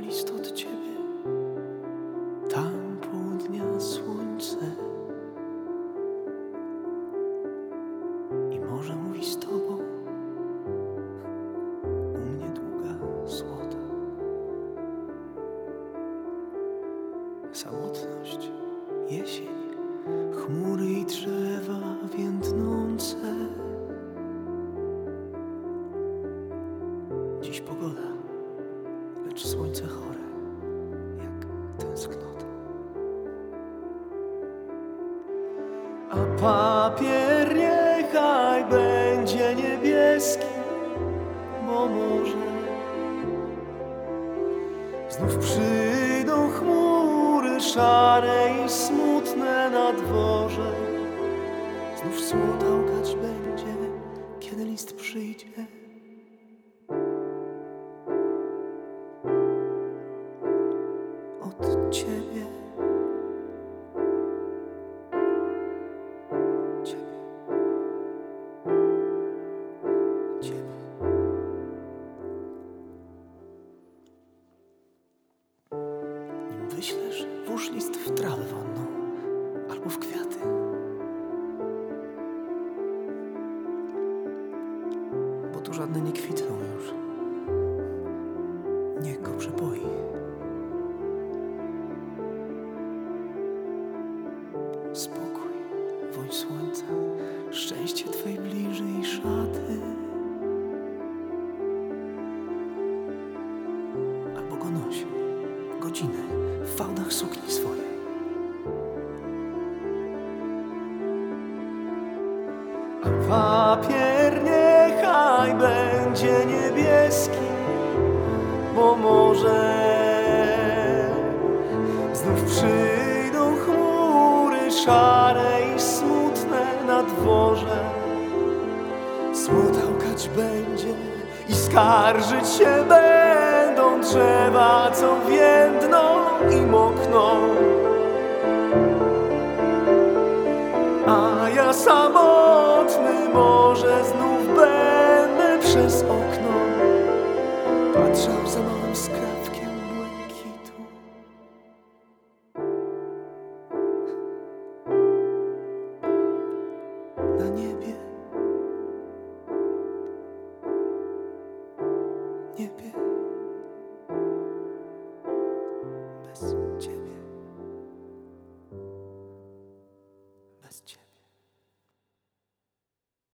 [0.00, 0.96] list od ciebie.
[2.54, 4.56] Tam południa słońce.
[8.50, 9.78] I może mówi z tobą.
[12.14, 12.94] U mnie długa
[13.26, 13.76] złota.
[17.52, 18.50] Samotność,
[19.10, 19.48] jesień,
[20.32, 21.80] chmury i drzewa
[22.16, 22.45] więdnące.
[29.36, 30.18] Lecz słońce chore,
[31.24, 31.46] jak
[31.78, 32.46] tęsknota.
[36.10, 40.46] A papier niechaj będzie niebieski,
[41.66, 42.46] bo może
[45.08, 50.72] znów przyjdą chmury szare i smutne na dworze.
[52.02, 53.74] Znów słodałkać będzie,
[54.40, 55.75] kiedy list przyjdzie.
[61.96, 62.46] Ciebie.
[66.84, 67.16] Ciebie.
[70.40, 70.76] Ciebie.
[78.06, 78.44] W trawę
[79.70, 80.38] albo w kwiaty.
[85.54, 86.94] Bo tu żadne nie kwitną już.
[89.02, 89.32] Niech go
[94.96, 95.52] Spokój,
[96.12, 96.84] woń słońca,
[97.50, 99.80] szczęście Twej bliżej szaty.
[104.36, 105.06] Albo go nosi,
[105.80, 106.22] godzinę
[106.62, 107.84] w fałdach sukni swojej.
[113.04, 117.46] A papier niechaj będzie niebieski,
[118.74, 119.76] bo może
[122.14, 123.15] znów chmury
[124.86, 127.80] szare i smutne na dworze.
[129.34, 130.94] Smutałkać będzie
[131.48, 136.04] i skarżyć się będą drzewa, co więdną
[136.50, 137.26] i mokną.
[141.06, 146.56] A ja samotny może znów będę przez okno
[147.94, 148.96] patrzał za małym
[162.56, 163.05] 也别。